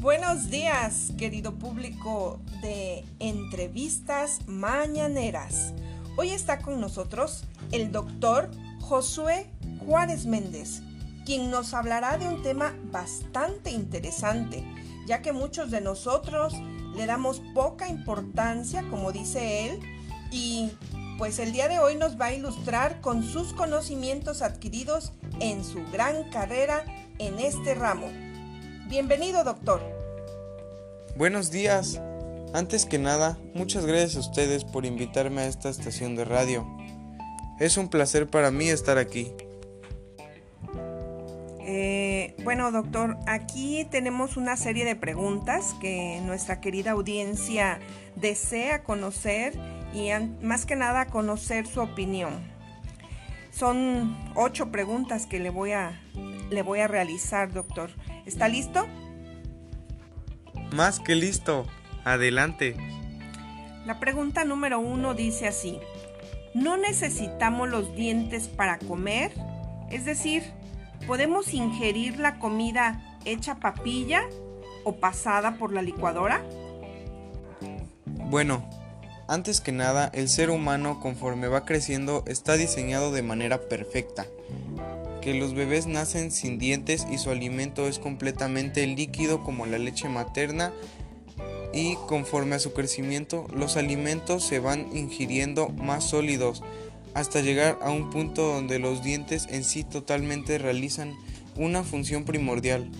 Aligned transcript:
Buenos 0.00 0.48
días, 0.48 1.12
querido 1.18 1.58
público 1.58 2.40
de 2.62 3.04
entrevistas 3.18 4.38
mañaneras. 4.46 5.74
Hoy 6.16 6.30
está 6.30 6.60
con 6.60 6.80
nosotros 6.80 7.44
el 7.70 7.92
doctor 7.92 8.50
Josué 8.80 9.50
Juárez 9.84 10.24
Méndez, 10.24 10.80
quien 11.26 11.50
nos 11.50 11.74
hablará 11.74 12.16
de 12.16 12.26
un 12.26 12.42
tema 12.42 12.74
bastante 12.84 13.72
interesante, 13.72 14.64
ya 15.06 15.20
que 15.20 15.34
muchos 15.34 15.70
de 15.70 15.82
nosotros 15.82 16.54
le 16.96 17.04
damos 17.04 17.42
poca 17.52 17.86
importancia, 17.86 18.82
como 18.88 19.12
dice 19.12 19.66
él, 19.66 19.80
y 20.32 20.70
pues 21.18 21.38
el 21.38 21.52
día 21.52 21.68
de 21.68 21.78
hoy 21.78 21.96
nos 21.96 22.18
va 22.18 22.26
a 22.26 22.32
ilustrar 22.32 23.02
con 23.02 23.22
sus 23.22 23.52
conocimientos 23.52 24.40
adquiridos 24.40 25.12
en 25.40 25.62
su 25.62 25.84
gran 25.92 26.30
carrera 26.30 26.86
en 27.18 27.38
este 27.38 27.74
ramo. 27.74 28.29
Bienvenido, 28.90 29.44
doctor. 29.44 29.80
Buenos 31.16 31.52
días. 31.52 32.02
Antes 32.52 32.86
que 32.86 32.98
nada, 32.98 33.38
muchas 33.54 33.86
gracias 33.86 34.16
a 34.16 34.28
ustedes 34.28 34.64
por 34.64 34.84
invitarme 34.84 35.42
a 35.42 35.46
esta 35.46 35.68
estación 35.68 36.16
de 36.16 36.24
radio. 36.24 36.66
Es 37.60 37.76
un 37.76 37.88
placer 37.88 38.26
para 38.26 38.50
mí 38.50 38.68
estar 38.68 38.98
aquí. 38.98 39.32
Eh, 41.60 42.34
bueno, 42.42 42.72
doctor, 42.72 43.16
aquí 43.28 43.86
tenemos 43.92 44.36
una 44.36 44.56
serie 44.56 44.84
de 44.84 44.96
preguntas 44.96 45.76
que 45.80 46.20
nuestra 46.24 46.60
querida 46.60 46.90
audiencia 46.90 47.78
desea 48.16 48.82
conocer 48.82 49.52
y 49.94 50.10
más 50.42 50.66
que 50.66 50.74
nada 50.74 51.06
conocer 51.06 51.68
su 51.68 51.80
opinión. 51.80 52.42
Son 53.52 54.18
ocho 54.34 54.72
preguntas 54.72 55.26
que 55.26 55.38
le 55.38 55.50
voy 55.50 55.70
a, 55.70 56.02
le 56.50 56.62
voy 56.62 56.80
a 56.80 56.88
realizar, 56.88 57.52
doctor. 57.52 57.92
¿Está 58.26 58.48
listo? 58.48 58.86
Más 60.72 61.00
que 61.00 61.14
listo. 61.14 61.66
Adelante. 62.04 62.76
La 63.86 63.98
pregunta 63.98 64.44
número 64.44 64.78
uno 64.78 65.14
dice 65.14 65.48
así. 65.48 65.78
¿No 66.54 66.76
necesitamos 66.76 67.68
los 67.68 67.94
dientes 67.94 68.48
para 68.48 68.78
comer? 68.78 69.32
Es 69.90 70.04
decir, 70.04 70.42
¿podemos 71.06 71.54
ingerir 71.54 72.18
la 72.18 72.38
comida 72.38 73.18
hecha 73.24 73.56
papilla 73.56 74.22
o 74.84 74.96
pasada 74.96 75.56
por 75.56 75.72
la 75.72 75.82
licuadora? 75.82 76.42
Bueno, 78.06 78.68
antes 79.28 79.60
que 79.60 79.72
nada, 79.72 80.10
el 80.12 80.28
ser 80.28 80.50
humano 80.50 81.00
conforme 81.00 81.48
va 81.48 81.64
creciendo 81.64 82.24
está 82.26 82.56
diseñado 82.56 83.12
de 83.12 83.22
manera 83.22 83.60
perfecta. 83.68 84.26
Que 85.20 85.34
los 85.34 85.54
bebés 85.54 85.86
nacen 85.86 86.30
sin 86.30 86.58
dientes 86.58 87.06
y 87.10 87.18
su 87.18 87.30
alimento 87.30 87.86
es 87.86 87.98
completamente 87.98 88.86
líquido 88.86 89.42
como 89.42 89.66
la 89.66 89.78
leche 89.78 90.08
materna 90.08 90.72
y 91.72 91.96
conforme 92.08 92.56
a 92.56 92.58
su 92.58 92.72
crecimiento 92.72 93.46
los 93.54 93.76
alimentos 93.76 94.44
se 94.44 94.58
van 94.58 94.88
ingiriendo 94.96 95.68
más 95.68 96.04
sólidos 96.04 96.62
hasta 97.14 97.40
llegar 97.40 97.78
a 97.82 97.90
un 97.90 98.10
punto 98.10 98.42
donde 98.54 98.78
los 98.78 99.02
dientes 99.02 99.46
en 99.50 99.64
sí 99.64 99.84
totalmente 99.84 100.58
realizan 100.58 101.14
una 101.56 101.82
función 101.82 102.24
primordial. 102.24 102.90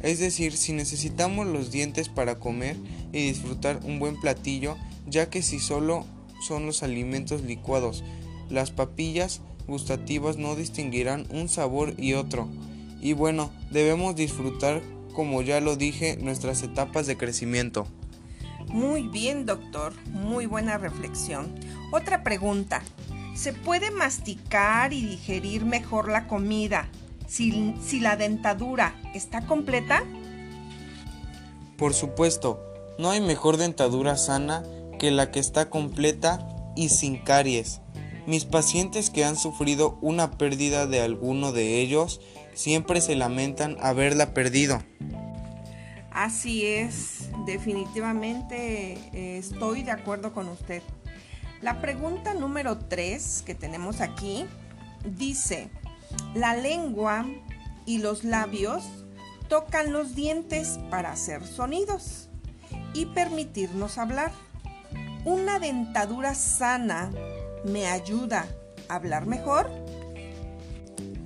Es 0.00 0.20
decir, 0.20 0.56
si 0.56 0.72
necesitamos 0.72 1.46
los 1.46 1.70
dientes 1.70 2.08
para 2.08 2.38
comer 2.38 2.76
y 3.12 3.26
disfrutar 3.26 3.80
un 3.84 3.98
buen 3.98 4.18
platillo, 4.20 4.76
ya 5.08 5.28
que 5.28 5.42
si 5.42 5.58
solo 5.58 6.06
son 6.40 6.66
los 6.66 6.84
alimentos 6.84 7.42
licuados, 7.42 8.04
las 8.48 8.70
papillas 8.70 9.40
gustativas 9.68 10.38
no 10.38 10.56
distinguirán 10.56 11.26
un 11.30 11.48
sabor 11.48 11.94
y 11.96 12.14
otro. 12.14 12.48
Y 13.00 13.12
bueno, 13.12 13.50
debemos 13.70 14.16
disfrutar, 14.16 14.82
como 15.12 15.42
ya 15.42 15.60
lo 15.60 15.76
dije, 15.76 16.16
nuestras 16.16 16.62
etapas 16.64 17.06
de 17.06 17.16
crecimiento. 17.16 17.86
Muy 18.68 19.06
bien, 19.06 19.46
doctor. 19.46 19.92
Muy 20.06 20.46
buena 20.46 20.78
reflexión. 20.78 21.54
Otra 21.92 22.24
pregunta. 22.24 22.82
¿Se 23.34 23.52
puede 23.52 23.92
masticar 23.92 24.92
y 24.92 25.04
digerir 25.04 25.64
mejor 25.64 26.10
la 26.10 26.26
comida 26.26 26.88
si, 27.28 27.74
si 27.80 28.00
la 28.00 28.16
dentadura 28.16 28.96
está 29.14 29.46
completa? 29.46 30.02
Por 31.76 31.94
supuesto, 31.94 32.60
no 32.98 33.10
hay 33.10 33.20
mejor 33.20 33.58
dentadura 33.58 34.16
sana 34.16 34.64
que 34.98 35.12
la 35.12 35.30
que 35.30 35.38
está 35.38 35.70
completa 35.70 36.44
y 36.74 36.88
sin 36.88 37.18
caries. 37.18 37.80
Mis 38.28 38.44
pacientes 38.44 39.08
que 39.08 39.24
han 39.24 39.36
sufrido 39.36 39.96
una 40.02 40.32
pérdida 40.32 40.86
de 40.86 41.00
alguno 41.00 41.50
de 41.50 41.80
ellos 41.80 42.20
siempre 42.52 43.00
se 43.00 43.16
lamentan 43.16 43.78
haberla 43.80 44.34
perdido. 44.34 44.82
Así 46.10 46.66
es, 46.66 47.30
definitivamente 47.46 48.98
eh, 49.14 49.38
estoy 49.38 49.82
de 49.82 49.92
acuerdo 49.92 50.34
con 50.34 50.50
usted. 50.50 50.82
La 51.62 51.80
pregunta 51.80 52.34
número 52.34 52.76
3 52.76 53.44
que 53.46 53.54
tenemos 53.54 54.02
aquí 54.02 54.44
dice, 55.06 55.70
la 56.34 56.54
lengua 56.54 57.24
y 57.86 57.96
los 57.96 58.24
labios 58.24 58.84
tocan 59.48 59.90
los 59.90 60.14
dientes 60.14 60.78
para 60.90 61.12
hacer 61.12 61.46
sonidos 61.46 62.28
y 62.92 63.06
permitirnos 63.06 63.96
hablar. 63.96 64.32
¿Una 65.24 65.58
dentadura 65.58 66.34
sana 66.34 67.10
me 67.64 67.86
ayuda 67.86 68.46
a 68.88 68.96
hablar 68.96 69.26
mejor? 69.26 69.70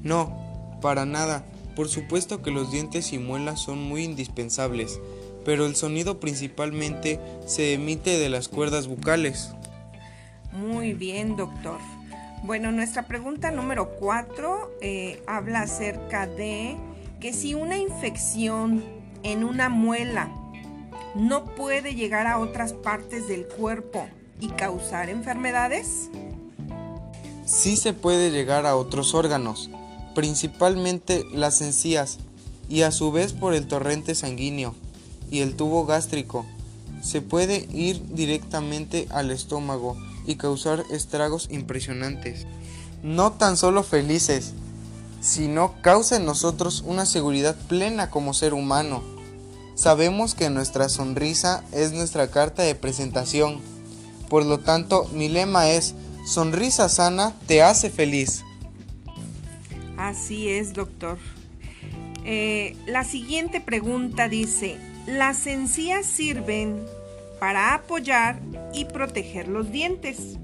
No, 0.02 0.78
para 0.80 1.06
nada. 1.06 1.44
Por 1.76 1.88
supuesto 1.88 2.42
que 2.42 2.50
los 2.50 2.70
dientes 2.70 3.12
y 3.12 3.18
muelas 3.18 3.60
son 3.60 3.82
muy 3.82 4.04
indispensables, 4.04 5.00
pero 5.44 5.64
el 5.64 5.74
sonido 5.74 6.20
principalmente 6.20 7.18
se 7.46 7.74
emite 7.74 8.18
de 8.18 8.28
las 8.28 8.48
cuerdas 8.48 8.88
bucales. 8.88 9.52
Muy 10.52 10.92
bien, 10.92 11.36
doctor. 11.36 11.78
Bueno, 12.42 12.72
nuestra 12.72 13.06
pregunta 13.06 13.50
número 13.50 13.90
4 13.98 14.78
eh, 14.80 15.22
habla 15.26 15.62
acerca 15.62 16.26
de 16.26 16.76
que 17.20 17.32
si 17.32 17.54
una 17.54 17.78
infección 17.78 18.82
en 19.22 19.44
una 19.44 19.68
muela 19.68 20.28
no 21.14 21.44
puede 21.54 21.94
llegar 21.94 22.26
a 22.26 22.38
otras 22.38 22.72
partes 22.72 23.28
del 23.28 23.46
cuerpo 23.46 24.08
y 24.42 24.48
causar 24.48 25.08
enfermedades? 25.08 26.10
Sí 27.46 27.76
se 27.76 27.92
puede 27.92 28.32
llegar 28.32 28.66
a 28.66 28.74
otros 28.74 29.14
órganos, 29.14 29.70
principalmente 30.16 31.24
las 31.32 31.60
encías, 31.60 32.18
y 32.68 32.82
a 32.82 32.90
su 32.90 33.12
vez 33.12 33.32
por 33.34 33.54
el 33.54 33.68
torrente 33.68 34.14
sanguíneo 34.14 34.74
y 35.30 35.40
el 35.40 35.54
tubo 35.54 35.86
gástrico. 35.86 36.44
Se 37.02 37.20
puede 37.20 37.68
ir 37.72 38.02
directamente 38.14 39.06
al 39.10 39.30
estómago 39.30 39.96
y 40.26 40.36
causar 40.36 40.84
estragos 40.90 41.48
impresionantes. 41.50 42.46
No 43.02 43.32
tan 43.32 43.56
solo 43.56 43.84
felices, 43.84 44.54
sino 45.20 45.74
causa 45.82 46.16
en 46.16 46.24
nosotros 46.24 46.82
una 46.84 47.06
seguridad 47.06 47.56
plena 47.68 48.10
como 48.10 48.34
ser 48.34 48.54
humano. 48.54 49.02
Sabemos 49.76 50.34
que 50.34 50.50
nuestra 50.50 50.88
sonrisa 50.88 51.62
es 51.70 51.92
nuestra 51.92 52.30
carta 52.30 52.62
de 52.62 52.74
presentación. 52.74 53.60
Por 54.32 54.46
lo 54.46 54.60
tanto, 54.60 55.04
mi 55.12 55.28
lema 55.28 55.68
es, 55.68 55.94
sonrisa 56.24 56.88
sana 56.88 57.34
te 57.46 57.60
hace 57.60 57.90
feliz. 57.90 58.46
Así 59.98 60.48
es, 60.48 60.72
doctor. 60.72 61.18
Eh, 62.24 62.74
la 62.86 63.04
siguiente 63.04 63.60
pregunta 63.60 64.30
dice, 64.30 64.78
¿las 65.06 65.46
encías 65.46 66.06
sirven 66.06 66.82
para 67.40 67.74
apoyar 67.74 68.40
y 68.72 68.86
proteger 68.86 69.48
los 69.48 69.70
dientes? 69.70 70.38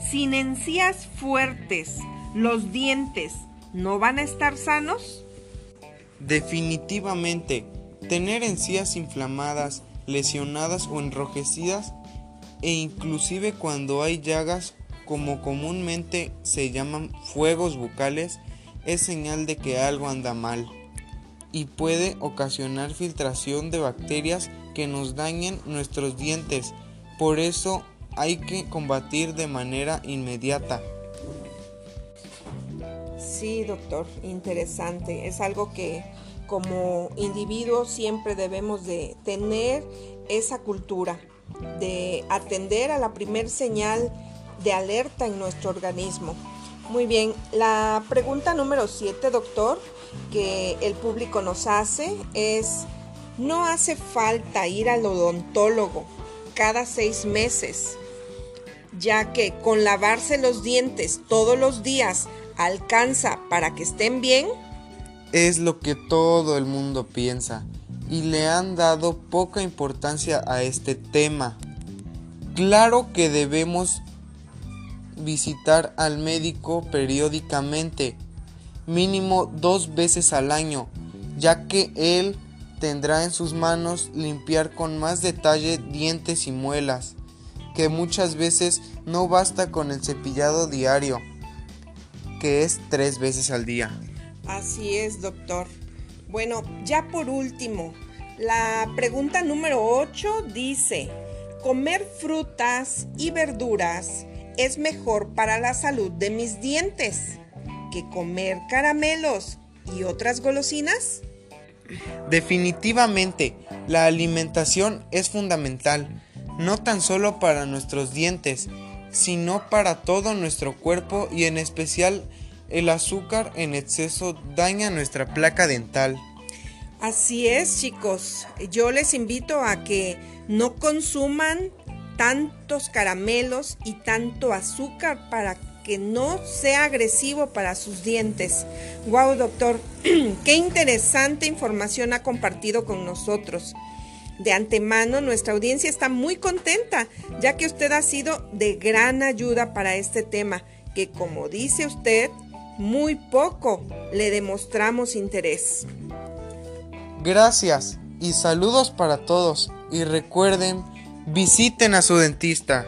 Sin 0.00 0.32
encías 0.32 1.06
fuertes, 1.20 1.98
¿los 2.34 2.72
dientes 2.72 3.34
no 3.74 3.98
van 3.98 4.18
a 4.18 4.22
estar 4.22 4.56
sanos? 4.56 5.22
Definitivamente, 6.20 7.66
tener 8.08 8.42
encías 8.42 8.96
inflamadas, 8.96 9.82
lesionadas 10.06 10.86
o 10.86 11.00
enrojecidas 11.00 11.92
e 12.62 12.72
inclusive 12.72 13.52
cuando 13.52 14.02
hay 14.02 14.20
llagas 14.20 14.74
como 15.04 15.40
comúnmente 15.40 16.32
se 16.42 16.70
llaman 16.70 17.12
fuegos 17.24 17.76
bucales 17.76 18.40
es 18.84 19.00
señal 19.00 19.46
de 19.46 19.56
que 19.56 19.78
algo 19.78 20.08
anda 20.08 20.34
mal 20.34 20.68
y 21.52 21.64
puede 21.64 22.16
ocasionar 22.20 22.92
filtración 22.92 23.70
de 23.70 23.78
bacterias 23.78 24.50
que 24.74 24.86
nos 24.86 25.14
dañen 25.14 25.58
nuestros 25.64 26.16
dientes. 26.16 26.74
Por 27.18 27.38
eso 27.38 27.82
hay 28.14 28.36
que 28.36 28.68
combatir 28.68 29.34
de 29.34 29.46
manera 29.46 30.02
inmediata. 30.04 30.82
Sí, 33.18 33.64
doctor, 33.64 34.06
interesante. 34.22 35.26
Es 35.26 35.40
algo 35.40 35.72
que 35.72 36.04
como 36.46 37.10
individuos 37.16 37.90
siempre 37.90 38.34
debemos 38.34 38.84
de 38.84 39.16
tener 39.24 39.82
esa 40.28 40.58
cultura 40.58 41.18
de 41.80 42.24
atender 42.28 42.90
a 42.90 42.98
la 42.98 43.12
primer 43.14 43.48
señal 43.48 44.12
de 44.62 44.72
alerta 44.72 45.26
en 45.26 45.38
nuestro 45.38 45.70
organismo. 45.70 46.34
Muy 46.90 47.06
bien, 47.06 47.34
la 47.52 48.02
pregunta 48.08 48.54
número 48.54 48.86
7, 48.86 49.30
doctor, 49.30 49.80
que 50.30 50.76
el 50.80 50.94
público 50.94 51.42
nos 51.42 51.66
hace 51.66 52.16
es, 52.34 52.84
No 53.38 53.66
hace 53.66 53.96
falta 53.96 54.66
ir 54.66 54.88
al 54.88 55.04
odontólogo 55.04 56.04
cada 56.54 56.86
seis 56.86 57.26
meses, 57.26 57.98
ya 58.98 59.32
que 59.32 59.52
con 59.62 59.84
lavarse 59.84 60.38
los 60.38 60.62
dientes 60.62 61.20
todos 61.28 61.58
los 61.58 61.82
días 61.82 62.28
alcanza 62.56 63.38
para 63.50 63.74
que 63.74 63.82
estén 63.82 64.22
bien. 64.22 64.46
Es 65.32 65.58
lo 65.58 65.80
que 65.80 65.94
todo 65.94 66.56
el 66.56 66.64
mundo 66.64 67.04
piensa 67.04 67.66
y 68.08 68.22
le 68.22 68.46
han 68.48 68.76
dado 68.76 69.16
poca 69.16 69.62
importancia 69.62 70.42
a 70.46 70.62
este 70.62 70.94
tema. 70.94 71.56
Claro 72.54 73.12
que 73.12 73.28
debemos 73.28 74.02
visitar 75.16 75.94
al 75.96 76.18
médico 76.18 76.82
periódicamente, 76.90 78.16
mínimo 78.86 79.46
dos 79.46 79.94
veces 79.94 80.32
al 80.32 80.52
año, 80.52 80.88
ya 81.38 81.66
que 81.66 81.90
él 81.96 82.36
tendrá 82.80 83.24
en 83.24 83.30
sus 83.30 83.54
manos 83.54 84.10
limpiar 84.14 84.74
con 84.74 84.98
más 84.98 85.22
detalle 85.22 85.78
dientes 85.78 86.46
y 86.46 86.52
muelas, 86.52 87.14
que 87.74 87.88
muchas 87.88 88.36
veces 88.36 88.82
no 89.04 89.28
basta 89.28 89.70
con 89.70 89.90
el 89.90 90.02
cepillado 90.02 90.66
diario, 90.66 91.18
que 92.40 92.62
es 92.62 92.80
tres 92.90 93.18
veces 93.18 93.50
al 93.50 93.64
día. 93.64 93.90
Así 94.46 94.96
es, 94.96 95.20
doctor. 95.20 95.66
Bueno, 96.36 96.62
ya 96.84 97.08
por 97.08 97.30
último, 97.30 97.94
la 98.36 98.92
pregunta 98.94 99.40
número 99.40 99.82
8 99.82 100.42
dice, 100.52 101.08
¿comer 101.62 102.06
frutas 102.20 103.06
y 103.16 103.30
verduras 103.30 104.26
es 104.58 104.76
mejor 104.76 105.30
para 105.30 105.58
la 105.58 105.72
salud 105.72 106.10
de 106.10 106.28
mis 106.28 106.60
dientes 106.60 107.38
que 107.90 108.06
comer 108.10 108.58
caramelos 108.68 109.56
y 109.96 110.02
otras 110.02 110.42
golosinas? 110.42 111.22
Definitivamente, 112.28 113.56
la 113.88 114.04
alimentación 114.04 115.06
es 115.12 115.30
fundamental, 115.30 116.22
no 116.58 116.76
tan 116.76 117.00
solo 117.00 117.40
para 117.40 117.64
nuestros 117.64 118.12
dientes, 118.12 118.68
sino 119.10 119.70
para 119.70 120.02
todo 120.02 120.34
nuestro 120.34 120.76
cuerpo 120.76 121.30
y 121.32 121.44
en 121.44 121.56
especial 121.56 122.28
el 122.70 122.88
azúcar 122.88 123.52
en 123.56 123.74
exceso 123.74 124.34
daña 124.54 124.90
nuestra 124.90 125.32
placa 125.32 125.66
dental. 125.66 126.20
Así 127.00 127.46
es, 127.46 127.80
chicos. 127.80 128.46
Yo 128.70 128.90
les 128.90 129.14
invito 129.14 129.60
a 129.60 129.84
que 129.84 130.16
no 130.48 130.76
consuman 130.76 131.70
tantos 132.16 132.88
caramelos 132.88 133.78
y 133.84 133.94
tanto 133.94 134.52
azúcar 134.52 135.28
para 135.30 135.56
que 135.84 135.98
no 135.98 136.44
sea 136.44 136.84
agresivo 136.84 137.52
para 137.52 137.76
sus 137.76 138.02
dientes. 138.02 138.66
Wow, 139.06 139.36
doctor, 139.36 139.78
qué 140.44 140.54
interesante 140.54 141.46
información 141.46 142.12
ha 142.12 142.22
compartido 142.22 142.84
con 142.84 143.04
nosotros. 143.04 143.74
De 144.40 144.52
antemano, 144.52 145.20
nuestra 145.20 145.54
audiencia 145.54 145.88
está 145.88 146.08
muy 146.08 146.36
contenta, 146.36 147.06
ya 147.40 147.56
que 147.56 147.66
usted 147.66 147.92
ha 147.92 148.02
sido 148.02 148.48
de 148.52 148.74
gran 148.74 149.22
ayuda 149.22 149.72
para 149.72 149.94
este 149.94 150.22
tema, 150.22 150.64
que 150.94 151.08
como 151.08 151.48
dice 151.48 151.86
usted, 151.86 152.30
muy 152.78 153.16
poco 153.16 153.82
le 154.12 154.30
demostramos 154.30 155.16
interés. 155.16 155.86
Gracias 157.22 157.98
y 158.20 158.32
saludos 158.32 158.90
para 158.90 159.18
todos 159.26 159.70
y 159.90 160.04
recuerden, 160.04 160.84
visiten 161.26 161.94
a 161.94 162.02
su 162.02 162.16
dentista. 162.16 162.86